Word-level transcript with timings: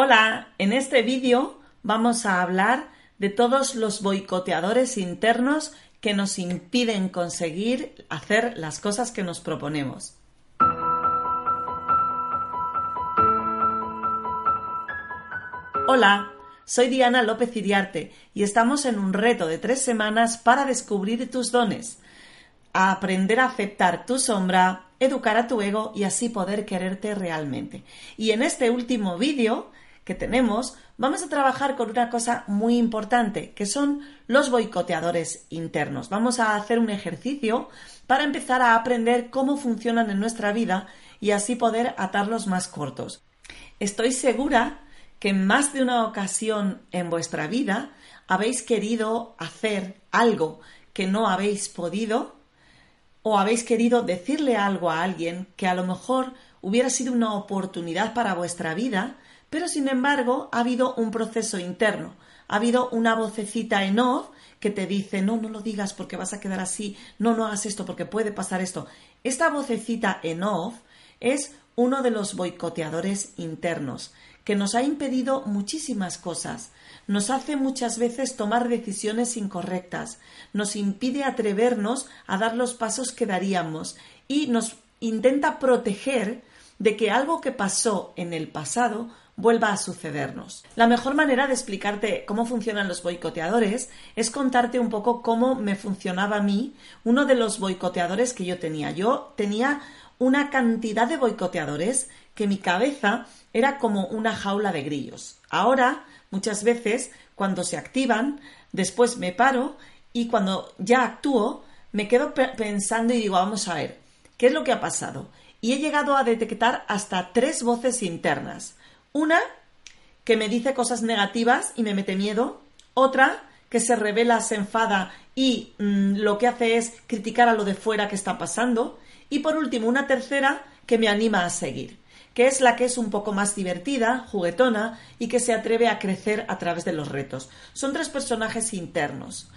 Hola, 0.00 0.46
en 0.58 0.72
este 0.72 1.02
vídeo 1.02 1.58
vamos 1.82 2.24
a 2.24 2.40
hablar 2.40 2.88
de 3.18 3.30
todos 3.30 3.74
los 3.74 4.00
boicoteadores 4.00 4.96
internos 4.96 5.72
que 6.00 6.14
nos 6.14 6.38
impiden 6.38 7.08
conseguir 7.08 8.06
hacer 8.08 8.56
las 8.56 8.78
cosas 8.78 9.10
que 9.10 9.24
nos 9.24 9.40
proponemos. 9.40 10.14
Hola, 15.88 16.30
soy 16.64 16.86
Diana 16.86 17.24
López 17.24 17.56
Iriarte 17.56 18.12
y 18.34 18.44
estamos 18.44 18.84
en 18.84 19.00
un 19.00 19.12
reto 19.12 19.48
de 19.48 19.58
tres 19.58 19.82
semanas 19.82 20.38
para 20.38 20.64
descubrir 20.64 21.28
tus 21.28 21.50
dones, 21.50 21.98
aprender 22.72 23.40
a 23.40 23.46
aceptar 23.46 24.06
tu 24.06 24.20
sombra, 24.20 24.84
educar 25.00 25.36
a 25.36 25.48
tu 25.48 25.60
ego 25.60 25.90
y 25.96 26.04
así 26.04 26.28
poder 26.28 26.66
quererte 26.66 27.16
realmente. 27.16 27.82
Y 28.16 28.30
en 28.30 28.44
este 28.44 28.70
último 28.70 29.18
vídeo 29.18 29.72
que 30.08 30.14
tenemos, 30.14 30.74
vamos 30.96 31.22
a 31.22 31.28
trabajar 31.28 31.76
con 31.76 31.90
una 31.90 32.08
cosa 32.08 32.44
muy 32.46 32.78
importante, 32.78 33.52
que 33.52 33.66
son 33.66 34.00
los 34.26 34.50
boicoteadores 34.50 35.44
internos. 35.50 36.08
Vamos 36.08 36.40
a 36.40 36.56
hacer 36.56 36.78
un 36.78 36.88
ejercicio 36.88 37.68
para 38.06 38.24
empezar 38.24 38.62
a 38.62 38.74
aprender 38.74 39.28
cómo 39.28 39.58
funcionan 39.58 40.08
en 40.08 40.18
nuestra 40.18 40.50
vida 40.54 40.86
y 41.20 41.32
así 41.32 41.56
poder 41.56 41.94
atarlos 41.98 42.46
más 42.46 42.68
cortos. 42.68 43.22
Estoy 43.80 44.12
segura 44.12 44.80
que 45.18 45.28
en 45.28 45.46
más 45.46 45.74
de 45.74 45.82
una 45.82 46.06
ocasión 46.06 46.80
en 46.90 47.10
vuestra 47.10 47.46
vida 47.46 47.90
habéis 48.28 48.62
querido 48.62 49.36
hacer 49.36 50.00
algo 50.10 50.60
que 50.94 51.06
no 51.06 51.28
habéis 51.28 51.68
podido 51.68 52.34
o 53.20 53.38
habéis 53.38 53.62
querido 53.62 54.00
decirle 54.00 54.56
algo 54.56 54.90
a 54.90 55.02
alguien 55.02 55.48
que 55.56 55.66
a 55.66 55.74
lo 55.74 55.84
mejor 55.84 56.32
hubiera 56.62 56.88
sido 56.88 57.12
una 57.12 57.34
oportunidad 57.34 58.14
para 58.14 58.32
vuestra 58.32 58.72
vida, 58.72 59.18
pero 59.50 59.68
sin 59.68 59.88
embargo 59.88 60.48
ha 60.52 60.60
habido 60.60 60.94
un 60.94 61.10
proceso 61.10 61.58
interno, 61.58 62.14
ha 62.48 62.56
habido 62.56 62.88
una 62.90 63.14
vocecita 63.14 63.84
en 63.84 63.98
off 63.98 64.28
que 64.60 64.70
te 64.70 64.86
dice 64.86 65.22
no, 65.22 65.36
no 65.36 65.48
lo 65.48 65.60
digas 65.60 65.94
porque 65.94 66.16
vas 66.16 66.32
a 66.32 66.40
quedar 66.40 66.60
así, 66.60 66.96
no, 67.18 67.36
no 67.36 67.46
hagas 67.46 67.66
esto 67.66 67.84
porque 67.84 68.06
puede 68.06 68.32
pasar 68.32 68.60
esto. 68.60 68.86
Esta 69.24 69.50
vocecita 69.50 70.20
en 70.22 70.42
off 70.42 70.74
es 71.20 71.52
uno 71.76 72.02
de 72.02 72.10
los 72.10 72.34
boicoteadores 72.34 73.34
internos 73.36 74.12
que 74.48 74.56
nos 74.56 74.74
ha 74.74 74.82
impedido 74.82 75.42
muchísimas 75.42 76.16
cosas, 76.16 76.70
nos 77.06 77.28
hace 77.28 77.56
muchas 77.56 77.98
veces 77.98 78.34
tomar 78.34 78.70
decisiones 78.70 79.36
incorrectas, 79.36 80.20
nos 80.54 80.74
impide 80.74 81.24
atrevernos 81.24 82.06
a 82.26 82.38
dar 82.38 82.56
los 82.56 82.72
pasos 82.72 83.12
que 83.12 83.26
daríamos 83.26 83.96
y 84.26 84.46
nos 84.46 84.76
intenta 85.00 85.58
proteger 85.58 86.42
de 86.78 86.96
que 86.96 87.10
algo 87.10 87.42
que 87.42 87.52
pasó 87.52 88.14
en 88.16 88.32
el 88.32 88.48
pasado 88.48 89.10
vuelva 89.38 89.72
a 89.72 89.76
sucedernos. 89.76 90.64
La 90.74 90.88
mejor 90.88 91.14
manera 91.14 91.46
de 91.46 91.54
explicarte 91.54 92.24
cómo 92.26 92.44
funcionan 92.44 92.88
los 92.88 93.02
boicoteadores 93.04 93.88
es 94.16 94.30
contarte 94.30 94.80
un 94.80 94.90
poco 94.90 95.22
cómo 95.22 95.54
me 95.54 95.76
funcionaba 95.76 96.36
a 96.36 96.42
mí 96.42 96.74
uno 97.04 97.24
de 97.24 97.36
los 97.36 97.60
boicoteadores 97.60 98.34
que 98.34 98.44
yo 98.44 98.58
tenía. 98.58 98.90
Yo 98.90 99.32
tenía 99.36 99.80
una 100.18 100.50
cantidad 100.50 101.06
de 101.06 101.16
boicoteadores 101.16 102.10
que 102.34 102.48
mi 102.48 102.58
cabeza 102.58 103.26
era 103.52 103.78
como 103.78 104.06
una 104.08 104.34
jaula 104.34 104.72
de 104.72 104.82
grillos. 104.82 105.38
Ahora, 105.50 106.04
muchas 106.32 106.64
veces, 106.64 107.12
cuando 107.36 107.62
se 107.62 107.76
activan, 107.76 108.40
después 108.72 109.18
me 109.18 109.32
paro 109.32 109.76
y 110.12 110.26
cuando 110.26 110.74
ya 110.78 111.04
actúo, 111.04 111.64
me 111.92 112.08
quedo 112.08 112.34
pensando 112.34 113.14
y 113.14 113.18
digo, 113.18 113.36
vamos 113.36 113.68
a 113.68 113.74
ver, 113.74 114.00
¿qué 114.36 114.48
es 114.48 114.52
lo 114.52 114.64
que 114.64 114.72
ha 114.72 114.80
pasado? 114.80 115.28
Y 115.60 115.74
he 115.74 115.78
llegado 115.78 116.16
a 116.16 116.24
detectar 116.24 116.84
hasta 116.88 117.32
tres 117.32 117.62
voces 117.62 118.02
internas. 118.02 118.74
Una 119.12 119.40
que 120.24 120.36
me 120.36 120.48
dice 120.48 120.74
cosas 120.74 121.02
negativas 121.02 121.72
y 121.76 121.82
me 121.82 121.94
mete 121.94 122.16
miedo. 122.16 122.60
Otra 122.94 123.42
que 123.68 123.80
se 123.80 123.96
revela, 123.96 124.40
se 124.40 124.56
enfada 124.56 125.12
y 125.34 125.72
mm, 125.78 126.16
lo 126.16 126.38
que 126.38 126.46
hace 126.46 126.76
es 126.76 126.94
criticar 127.06 127.48
a 127.48 127.54
lo 127.54 127.64
de 127.64 127.74
fuera 127.74 128.08
que 128.08 128.14
está 128.14 128.38
pasando. 128.38 128.98
Y 129.30 129.40
por 129.40 129.56
último, 129.56 129.88
una 129.88 130.06
tercera 130.06 130.64
que 130.86 130.98
me 130.98 131.08
anima 131.08 131.44
a 131.44 131.50
seguir 131.50 131.98
que 132.38 132.46
es 132.46 132.60
la 132.60 132.76
que 132.76 132.84
es 132.84 132.98
un 132.98 133.10
poco 133.10 133.32
más 133.32 133.56
divertida, 133.56 134.24
juguetona 134.30 135.00
y 135.18 135.26
que 135.26 135.40
se 135.40 135.52
atreve 135.52 135.88
a 135.88 135.98
crecer 135.98 136.46
a 136.46 136.56
través 136.56 136.84
de 136.84 136.92
los 136.92 137.08
retos. 137.08 137.48
Son 137.72 137.92
tres 137.92 138.10
personajes 138.10 138.74
internos. 138.74 139.48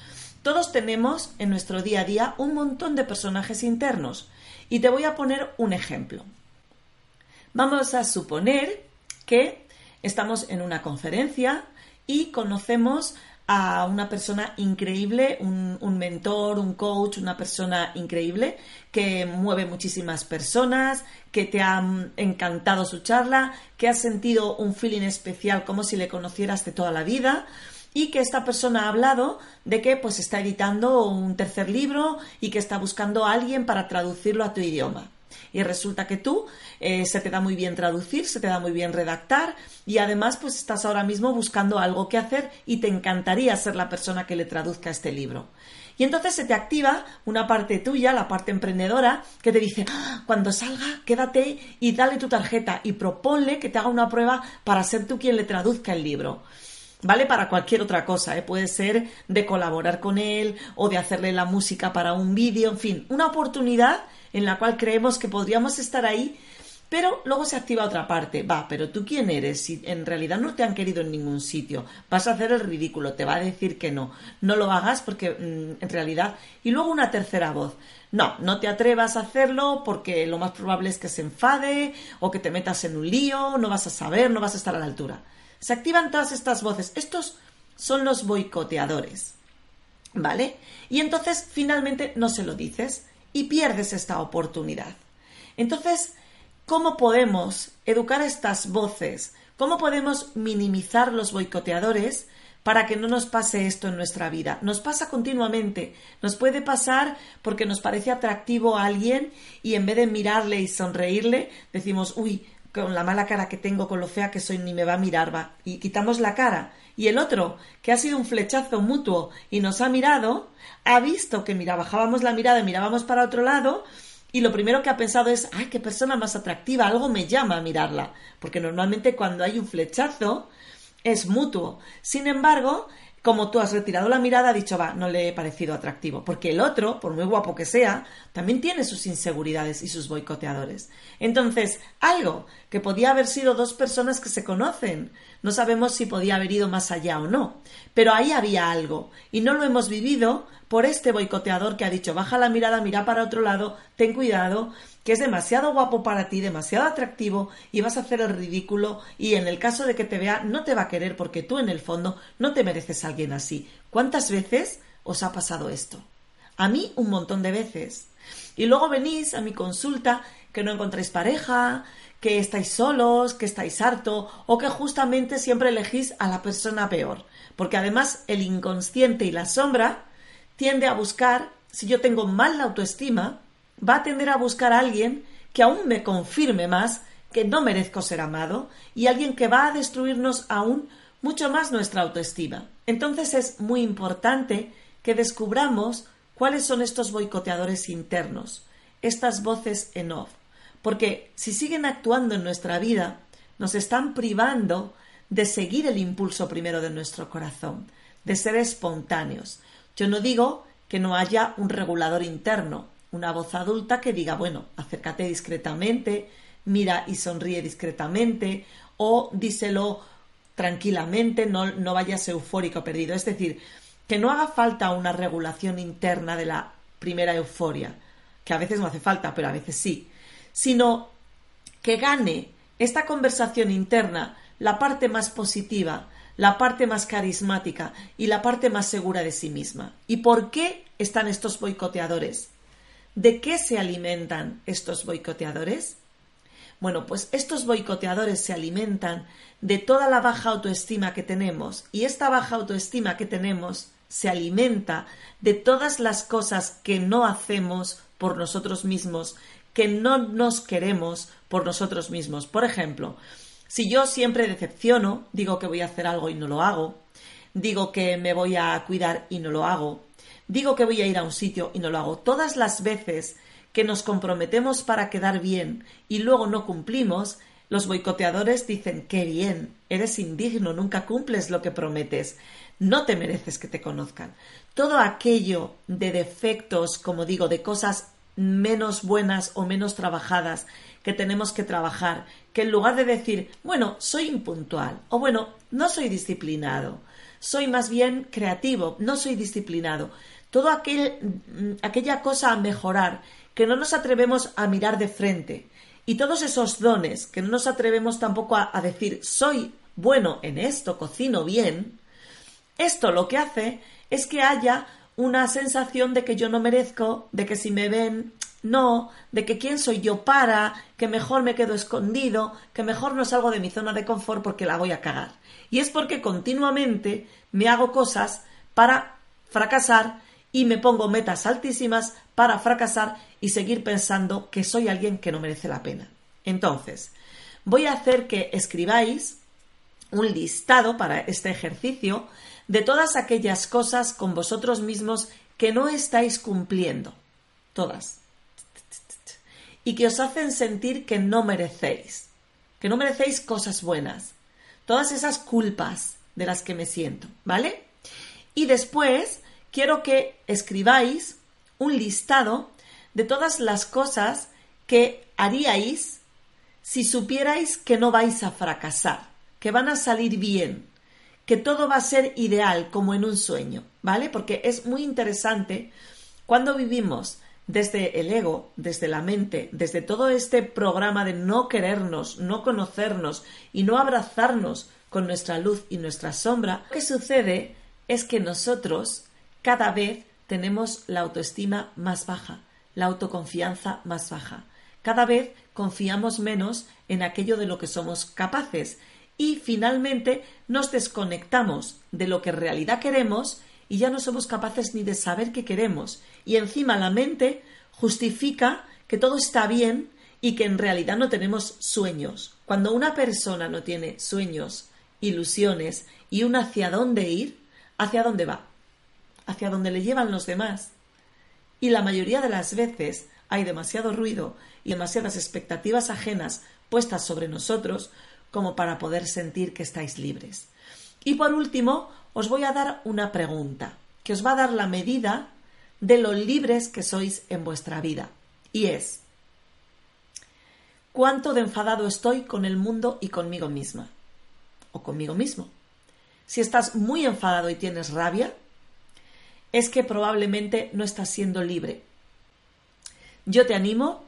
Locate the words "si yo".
181.71-181.99, 263.67-264.05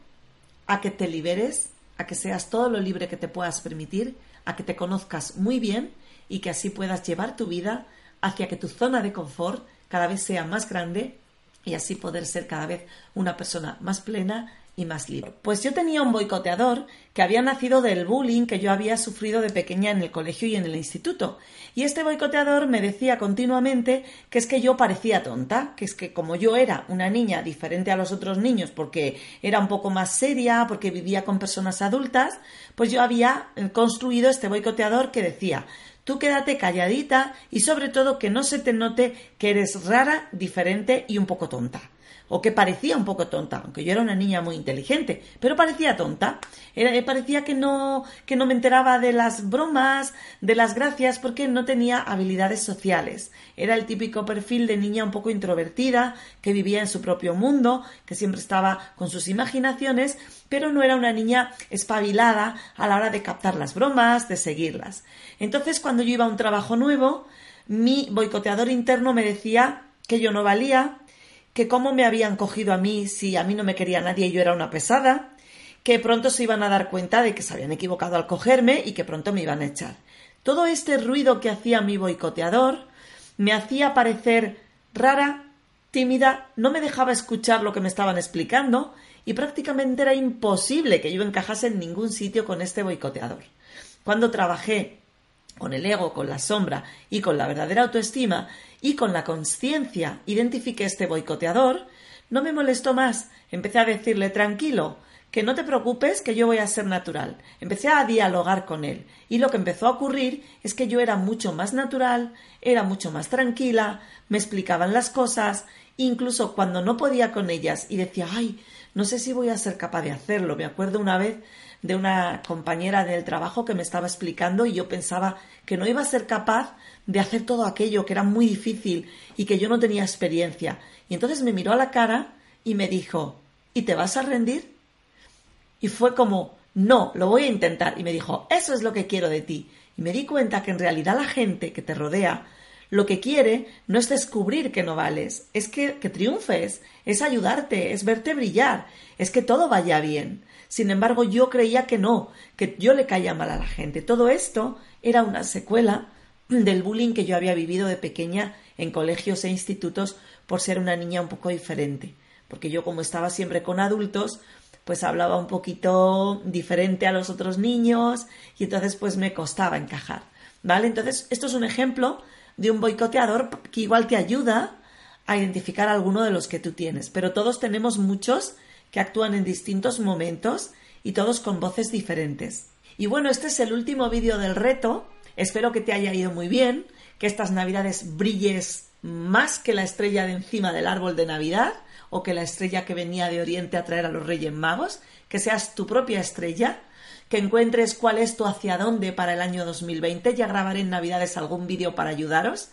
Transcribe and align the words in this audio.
a 0.67 0.79
que 0.79 0.89
te 0.89 1.07
liberes, 1.07 1.69
a 1.97 2.05
que 2.05 2.15
seas 2.15 2.50
todo 2.50 2.69
lo 2.69 2.79
libre 2.79 3.07
que 3.07 3.17
te 3.17 3.27
puedas 3.27 3.62
permitir, 3.62 4.17
a 4.45 4.55
que 4.55 4.63
te 4.63 4.75
conozcas 4.75 5.38
muy 5.38 5.59
bien 5.59 5.91
y 6.29 6.39
que 6.39 6.50
así 6.50 6.69
puedas 6.69 7.03
llevar 7.03 7.35
tu 7.35 7.47
vida 7.47 7.85
hacia 8.21 8.47
que 8.47 8.55
tu 8.55 8.67
zona 8.67 9.01
de 9.01 9.13
confort 9.13 9.65
cada 9.88 10.07
vez 10.07 10.23
sea 10.23 10.45
más 10.45 10.67
grande 10.67 11.19
y 11.65 11.75
así 11.75 11.95
poder 11.95 12.25
ser 12.25 12.47
cada 12.47 12.65
vez 12.65 12.83
una 13.15 13.38
persona 13.38 13.77
más 13.79 14.01
plena 14.01 14.51
y 14.75 14.85
más 14.85 15.09
libre. 15.09 15.31
Pues 15.41 15.61
yo 15.61 15.73
tenía 15.73 16.01
un 16.01 16.11
boicoteador 16.11 16.87
que 17.13 17.21
había 17.21 17.41
nacido 17.43 17.81
del 17.81 18.05
bullying 18.05 18.47
que 18.47 18.59
yo 18.59 18.71
había 18.71 18.97
sufrido 18.97 19.41
de 19.41 19.51
pequeña 19.51 19.91
en 19.91 20.01
el 20.01 20.09
colegio 20.09 20.47
y 20.47 20.55
en 20.55 20.65
el 20.65 20.75
instituto. 20.75 21.37
Y 21.75 21.83
este 21.83 22.03
boicoteador 22.03 22.67
me 22.67 22.81
decía 22.81 23.19
continuamente 23.19 24.03
que 24.31 24.39
es 24.39 24.47
que 24.47 24.61
yo 24.61 24.75
parecía 24.75 25.21
tonta, 25.21 25.73
que 25.75 25.85
es 25.85 25.93
que 25.93 26.11
como 26.11 26.35
yo 26.35 26.55
era 26.55 26.85
una 26.87 27.09
niña 27.09 27.43
diferente 27.43 27.91
a 27.91 27.95
los 27.95 28.11
otros 28.11 28.39
niños 28.39 28.71
porque 28.71 29.19
era 29.43 29.59
un 29.59 29.67
poco 29.67 29.91
más 29.91 30.15
seria, 30.15 30.65
porque 30.67 30.89
vivía 30.89 31.23
con 31.23 31.37
personas 31.37 31.81
adultas, 31.83 32.39
pues 32.73 32.91
yo 32.91 33.01
había 33.01 33.49
eh, 33.55 33.69
construido 33.69 34.29
este 34.29 34.47
boicoteador 34.47 35.11
que 35.11 35.21
decía 35.21 35.65
Tú 36.03 36.19
quédate 36.19 36.57
calladita 36.57 37.33
y 37.49 37.61
sobre 37.61 37.87
todo 37.87 38.19
que 38.19 38.29
no 38.29 38.43
se 38.43 38.59
te 38.59 38.73
note 38.73 39.15
que 39.37 39.51
eres 39.51 39.85
rara, 39.85 40.27
diferente 40.33 41.05
y 41.07 41.17
un 41.17 41.25
poco 41.25 41.47
tonta 41.47 41.81
o 42.33 42.41
que 42.41 42.51
parecía 42.51 42.97
un 42.97 43.05
poco 43.05 43.27
tonta, 43.27 43.61
aunque 43.63 43.83
yo 43.83 43.91
era 43.91 44.01
una 44.01 44.15
niña 44.15 44.41
muy 44.41 44.55
inteligente, 44.55 45.21
pero 45.39 45.55
parecía 45.55 45.95
tonta. 45.95 46.39
Eh, 46.75 47.03
parecía 47.03 47.43
que 47.43 47.53
no, 47.53 48.05
que 48.25 48.35
no 48.35 48.47
me 48.47 48.55
enteraba 48.55 48.97
de 48.97 49.13
las 49.13 49.51
bromas, 49.51 50.15
de 50.41 50.55
las 50.55 50.73
gracias, 50.73 51.19
porque 51.19 51.47
no 51.47 51.63
tenía 51.63 51.99
habilidades 51.99 52.63
sociales. 52.63 53.31
Era 53.55 53.75
el 53.75 53.85
típico 53.85 54.25
perfil 54.25 54.65
de 54.65 54.77
niña 54.77 55.03
un 55.03 55.11
poco 55.11 55.29
introvertida, 55.29 56.15
que 56.41 56.53
vivía 56.53 56.79
en 56.79 56.87
su 56.87 57.01
propio 57.01 57.35
mundo, 57.35 57.83
que 58.07 58.15
siempre 58.15 58.41
estaba 58.41 58.79
con 58.95 59.11
sus 59.11 59.27
imaginaciones, 59.27 60.17
pero 60.49 60.71
no 60.71 60.81
era 60.81 60.95
una 60.95 61.13
niña 61.13 61.51
espabilada 61.69 62.55
a 62.75 62.87
la 62.87 62.95
hora 62.95 63.11
de 63.11 63.21
captar 63.21 63.53
las 63.57 63.75
bromas, 63.75 64.27
de 64.27 64.37
seguirlas. 64.37 65.03
Entonces, 65.37 65.79
cuando 65.79 66.01
yo 66.01 66.15
iba 66.15 66.25
a 66.25 66.29
un 66.29 66.37
trabajo 66.37 66.77
nuevo, 66.77 67.27
mi 67.67 68.07
boicoteador 68.09 68.69
interno 68.69 69.13
me 69.13 69.23
decía 69.23 69.83
que 70.07 70.19
yo 70.19 70.31
no 70.31 70.43
valía, 70.43 70.97
que 71.53 71.67
cómo 71.67 71.93
me 71.93 72.05
habían 72.05 72.36
cogido 72.36 72.74
a 72.74 72.77
mí 72.77 73.07
si 73.07 73.36
a 73.38 73.43
mí 73.43 73.55
no 73.55 73.63
me 73.63 73.75
quería 73.75 74.01
nadie 74.01 74.27
y 74.27 74.31
yo 74.31 74.41
era 74.41 74.53
una 74.53 74.69
pesada, 74.69 75.29
que 75.83 76.00
pronto 76.00 76.29
se 76.29 76.43
iban 76.43 76.63
a 76.63 76.69
dar 76.69 76.89
cuenta 76.89 77.22
de 77.22 77.36
que 77.36 77.43
se 77.43 77.53
habían 77.53 77.72
equivocado 77.72 78.15
al 78.15 78.27
cogerme 78.27 78.81
y 78.86 78.93
que 78.93 79.05
pronto 79.05 79.33
me 79.33 79.43
iban 79.43 79.62
a 79.62 79.65
echar. 79.65 79.95
Todo 80.41 80.65
este 80.65 80.98
ruido 80.98 81.39
que 81.39 81.50
hacía 81.50 81.81
mi 81.81 81.98
boicoteador 81.98 82.79
me 83.38 83.53
hacía 83.53 83.93
parecer 83.93 84.57
rara, 84.93 85.45
tímida, 85.91 86.48
no 86.55 86.72
me 86.72 86.81
dejaba 86.81 87.12
escuchar 87.12 87.62
lo 87.63 87.74
que 87.74 87.81
me 87.81 87.88
estaban 87.88 88.17
explicando 88.17 88.93
y 89.25 89.33
prácticamente 89.33 90.01
era 90.01 90.13
imposible 90.13 91.01
que 91.01 91.13
yo 91.13 91.24
encajase 91.24 91.67
en 91.67 91.79
ningún 91.79 92.12
sitio 92.12 92.45
con 92.45 92.62
este 92.62 92.83
boicoteador. 92.83 93.43
Cuando 94.03 94.31
trabajé 94.31 95.00
con 95.57 95.74
el 95.74 95.86
ego, 95.86 96.13
con 96.13 96.29
la 96.29 96.39
sombra 96.39 96.83
y 97.10 97.22
con 97.22 97.38
la 97.38 97.48
verdadera 97.48 97.83
autoestima 97.83 98.48
y 98.81 98.95
con 98.95 99.13
la 99.13 99.24
conciencia 99.24 100.19
identifiqué 100.25 100.86
este 100.86 101.05
boicoteador, 101.05 101.88
no 102.29 102.41
me 102.41 102.51
molestó 102.51 102.93
más. 102.93 103.29
Empecé 103.51 103.79
a 103.79 103.86
decirle 103.86 104.29
tranquilo, 104.29 104.98
que 105.33 105.41
no 105.41 105.55
te 105.55 105.63
preocupes, 105.63 106.22
que 106.22 106.36
yo 106.36 106.45
voy 106.45 106.60
a 106.60 106.67
ser 106.67 106.86
natural. 106.86 107.38
Empecé 107.60 107.88
a 107.88 108.05
dialogar 108.05 108.65
con 108.65 108.86
él 108.86 109.07
y 109.29 109.39
lo 109.39 109.50
que 109.50 109.57
empezó 109.57 109.88
a 109.88 109.91
ocurrir 109.91 110.45
es 110.62 110.75
que 110.75 110.88
yo 110.88 111.00
era 111.00 111.15
mucho 111.15 111.53
más 111.53 111.74
natural, 111.74 112.33
era 112.62 112.83
mucho 112.83 113.12
más 113.12 113.29
tranquila, 113.29 114.01
me 114.29 114.38
explicaban 114.38 114.93
las 114.93 115.10
cosas, 115.10 115.65
incluso 115.98 116.53
cuando 116.53 116.83
no 116.83 116.98
podía 116.98 117.31
con 117.31 117.50
ellas 117.50 117.88
y 117.89 117.98
decía, 117.98 118.27
ay, 118.31 118.63
no 118.93 119.05
sé 119.05 119.17
si 119.17 119.33
voy 119.33 119.50
a 119.50 119.57
ser 119.57 119.77
capaz 119.77 120.03
de 120.03 120.12
hacerlo. 120.12 120.55
Me 120.55 120.65
acuerdo 120.65 121.00
una 121.00 121.17
vez 121.17 121.38
de 121.83 121.95
una 121.95 122.41
compañera 122.47 123.03
del 123.03 123.23
trabajo 123.23 123.65
que 123.65 123.75
me 123.75 123.83
estaba 123.83 124.07
explicando 124.07 124.65
y 124.65 124.73
yo 124.73 124.87
pensaba 124.87 125.37
que 125.65 125.77
no 125.77 125.85
iba 125.85 126.01
a 126.01 126.05
ser 126.05 126.25
capaz 126.25 126.75
de 127.05 127.19
hacer 127.19 127.45
todo 127.45 127.65
aquello, 127.65 128.05
que 128.05 128.13
era 128.13 128.23
muy 128.23 128.47
difícil 128.47 129.09
y 129.35 129.45
que 129.45 129.59
yo 129.59 129.69
no 129.69 129.77
tenía 129.77 130.01
experiencia. 130.01 130.79
Y 131.09 131.13
entonces 131.13 131.43
me 131.43 131.51
miró 131.53 131.73
a 131.73 131.75
la 131.75 131.91
cara 131.91 132.33
y 132.63 132.73
me 132.73 132.87
dijo, 132.87 133.35
¿y 133.73 133.83
te 133.83 133.95
vas 133.95 134.15
a 134.15 134.21
rendir? 134.21 134.73
Y 135.81 135.89
fue 135.89 136.15
como, 136.15 136.55
no, 136.73 137.11
lo 137.15 137.27
voy 137.27 137.43
a 137.43 137.47
intentar. 137.47 137.99
Y 137.99 138.03
me 138.03 138.13
dijo, 138.13 138.47
eso 138.49 138.73
es 138.73 138.81
lo 138.81 138.93
que 138.93 139.05
quiero 139.05 139.27
de 139.27 139.41
ti. 139.41 139.69
Y 139.97 140.01
me 140.01 140.13
di 140.13 140.25
cuenta 140.25 140.63
que 140.63 140.71
en 140.71 140.79
realidad 140.79 141.17
la 141.17 141.27
gente 141.27 141.73
que 141.73 141.81
te 141.81 141.93
rodea 141.93 142.45
lo 142.93 143.07
que 143.07 143.19
quiere 143.19 143.65
no 143.88 143.97
es 143.97 144.07
descubrir 144.07 144.71
que 144.71 144.83
no 144.83 144.95
vales, 144.95 145.47
es 145.53 145.67
que, 145.67 145.95
que 145.95 146.12
triunfes, 146.12 146.83
es 147.05 147.23
ayudarte, 147.23 147.91
es 147.91 148.03
verte 148.03 148.35
brillar, 148.35 148.85
es 149.17 149.31
que 149.31 149.41
todo 149.41 149.67
vaya 149.67 150.00
bien. 150.00 150.43
Sin 150.67 150.91
embargo, 150.91 151.23
yo 151.23 151.50
creía 151.50 151.88
que 151.88 151.97
no, 151.97 152.29
que 152.55 152.75
yo 152.77 152.93
le 152.93 153.07
caía 153.07 153.33
mal 153.33 153.50
a 153.50 153.57
la 153.57 153.65
gente. 153.65 154.03
Todo 154.03 154.29
esto 154.29 154.77
era 155.01 155.23
una 155.23 155.43
secuela 155.43 156.09
del 156.50 156.83
bullying 156.83 157.15
que 157.15 157.25
yo 157.25 157.35
había 157.35 157.55
vivido 157.55 157.88
de 157.88 157.97
pequeña 157.97 158.55
en 158.77 158.91
colegios 158.91 159.43
e 159.43 159.50
institutos 159.50 160.17
por 160.45 160.62
ser 160.62 160.77
una 160.77 160.95
niña 160.95 161.23
un 161.23 161.29
poco 161.29 161.50
diferente. 161.50 162.13
Porque 162.47 162.69
yo, 162.69 162.83
como 162.83 163.01
estaba 163.01 163.31
siempre 163.31 163.63
con 163.63 163.79
adultos, 163.79 164.39
pues 164.83 165.03
hablaba 165.03 165.39
un 165.39 165.47
poquito 165.47 166.43
diferente 166.45 167.07
a 167.07 167.12
los 167.12 167.31
otros 167.31 167.57
niños 167.57 168.27
y 168.59 168.65
entonces 168.65 168.95
pues 168.95 169.17
me 169.17 169.33
costaba 169.33 169.77
encajar. 169.77 170.21
¿Vale? 170.62 170.85
Entonces, 170.85 171.25
esto 171.31 171.47
es 171.47 171.55
un 171.55 171.63
ejemplo 171.63 172.21
de 172.57 172.72
un 172.72 172.81
boicoteador 172.81 173.62
que 173.72 173.81
igual 173.81 174.07
te 174.07 174.15
ayuda 174.15 174.79
a 175.25 175.38
identificar 175.38 175.88
alguno 175.88 176.24
de 176.24 176.31
los 176.31 176.48
que 176.48 176.60
tú 176.60 176.74
tienes. 176.74 177.10
Pero 177.10 177.33
todos 177.33 177.60
tenemos 177.60 177.98
muchos 177.98 178.55
que 178.91 179.00
actúan 179.00 179.33
en 179.33 179.43
distintos 179.43 180.00
momentos 180.00 180.72
y 181.03 181.13
todos 181.13 181.39
con 181.39 181.60
voces 181.60 181.91
diferentes. 181.91 182.67
Y 182.98 183.07
bueno, 183.07 183.29
este 183.29 183.48
es 183.48 183.60
el 183.60 183.74
último 183.74 184.10
vídeo 184.10 184.38
del 184.38 184.55
reto. 184.55 185.07
Espero 185.36 185.72
que 185.72 185.81
te 185.81 185.93
haya 185.93 186.13
ido 186.13 186.31
muy 186.31 186.48
bien, 186.48 186.86
que 187.17 187.27
estas 187.27 187.51
navidades 187.51 188.17
brilles 188.17 188.89
más 189.01 189.60
que 189.60 189.74
la 189.74 189.83
estrella 189.83 190.25
de 190.25 190.33
encima 190.33 190.72
del 190.72 190.88
árbol 190.88 191.15
de 191.15 191.25
Navidad 191.25 191.74
o 192.10 192.24
que 192.24 192.33
la 192.33 192.43
estrella 192.43 192.86
que 192.86 192.93
venía 192.93 193.29
de 193.29 193.41
Oriente 193.41 193.75
a 193.75 193.83
traer 193.83 194.05
a 194.05 194.12
los 194.12 194.25
Reyes 194.25 194.53
Magos, 194.53 195.01
que 195.27 195.39
seas 195.39 195.75
tu 195.75 195.88
propia 195.88 196.19
estrella, 196.19 196.81
que 197.33 197.39
encuentres 197.39 197.95
cuál 197.95 198.19
es 198.19 198.37
tu 198.37 198.45
hacia 198.45 198.77
dónde 198.77 199.11
para 199.11 199.33
el 199.33 199.41
año 199.41 199.65
2020. 199.65 200.35
Ya 200.35 200.45
grabaré 200.45 200.81
en 200.81 200.91
Navidades 200.91 201.35
algún 201.35 201.65
vídeo 201.65 201.95
para 201.95 202.11
ayudaros 202.11 202.69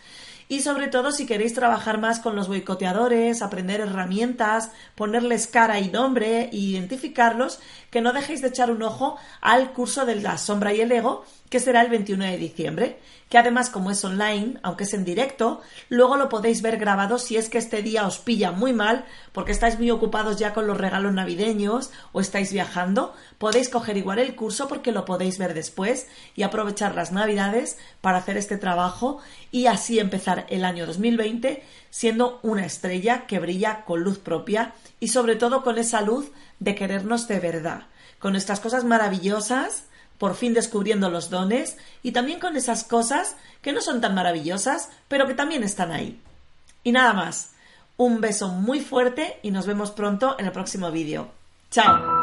y 0.50 0.62
sobre 0.62 0.88
todo 0.88 1.12
si 1.12 1.26
queréis 1.26 1.54
trabajar 1.54 1.98
más 1.98 2.18
con 2.18 2.34
los 2.34 2.48
boicoteadores, 2.48 3.40
aprender 3.40 3.80
herramientas, 3.80 4.72
ponerles 4.96 5.46
cara 5.46 5.78
y 5.78 5.90
nombre 5.90 6.50
e 6.52 6.56
identificarlos, 6.56 7.60
que 7.90 8.00
no 8.00 8.12
dejéis 8.12 8.42
de 8.42 8.48
echar 8.48 8.72
un 8.72 8.82
ojo 8.82 9.16
al 9.40 9.72
curso 9.72 10.04
de 10.06 10.16
la 10.16 10.38
sombra 10.38 10.74
y 10.74 10.80
el 10.80 10.90
ego, 10.90 11.24
que 11.50 11.60
será 11.60 11.82
el 11.82 11.90
21 11.90 12.24
de 12.24 12.36
diciembre, 12.36 12.98
que 13.28 13.38
además 13.38 13.70
como 13.70 13.92
es 13.92 14.04
online, 14.04 14.58
aunque 14.62 14.84
es 14.84 14.94
en 14.94 15.04
directo, 15.04 15.60
luego 15.88 16.16
lo 16.16 16.28
podéis 16.28 16.62
ver 16.62 16.78
grabado 16.78 17.18
si 17.18 17.36
es 17.36 17.48
que 17.48 17.58
este 17.58 17.80
día 17.80 18.06
os 18.06 18.18
pilla 18.18 18.50
muy 18.50 18.72
mal, 18.72 19.04
porque 19.32 19.52
estáis 19.52 19.78
muy 19.78 19.90
ocupados 19.90 20.36
ya 20.36 20.52
con 20.52 20.66
los 20.66 20.76
regalos 20.76 21.12
navideños 21.12 21.90
o 22.12 22.20
estáis 22.20 22.52
viajando, 22.52 23.14
podéis 23.38 23.68
coger 23.68 23.96
igual 23.96 24.18
el 24.18 24.34
curso 24.34 24.66
porque 24.66 24.92
lo 24.92 25.04
podéis 25.04 25.38
ver 25.38 25.54
después 25.54 26.08
y 26.34 26.42
aprovechar 26.42 26.94
las 26.94 27.12
navidades 27.12 27.78
para 28.00 28.18
hacer 28.18 28.36
este 28.36 28.56
trabajo 28.56 29.18
y 29.52 29.66
así 29.66 29.98
empezar 30.00 30.39
el 30.48 30.64
año 30.64 30.86
2020 30.86 31.62
siendo 31.90 32.40
una 32.42 32.64
estrella 32.64 33.26
que 33.26 33.38
brilla 33.38 33.84
con 33.84 34.00
luz 34.02 34.18
propia 34.18 34.74
y 35.00 35.08
sobre 35.08 35.36
todo 35.36 35.62
con 35.62 35.78
esa 35.78 36.00
luz 36.02 36.30
de 36.58 36.74
querernos 36.74 37.28
de 37.28 37.40
verdad, 37.40 37.82
con 38.18 38.32
nuestras 38.32 38.60
cosas 38.60 38.84
maravillosas, 38.84 39.84
por 40.18 40.34
fin 40.34 40.54
descubriendo 40.54 41.10
los 41.10 41.30
dones 41.30 41.78
y 42.02 42.12
también 42.12 42.40
con 42.40 42.56
esas 42.56 42.84
cosas 42.84 43.36
que 43.62 43.72
no 43.72 43.80
son 43.80 44.00
tan 44.00 44.14
maravillosas, 44.14 44.90
pero 45.08 45.26
que 45.26 45.34
también 45.34 45.62
están 45.64 45.92
ahí. 45.92 46.20
Y 46.84 46.92
nada 46.92 47.12
más. 47.12 47.52
Un 47.96 48.22
beso 48.22 48.48
muy 48.48 48.80
fuerte 48.80 49.38
y 49.42 49.50
nos 49.50 49.66
vemos 49.66 49.90
pronto 49.90 50.36
en 50.38 50.46
el 50.46 50.52
próximo 50.52 50.90
vídeo. 50.90 51.30
¡Chao! 51.70 52.19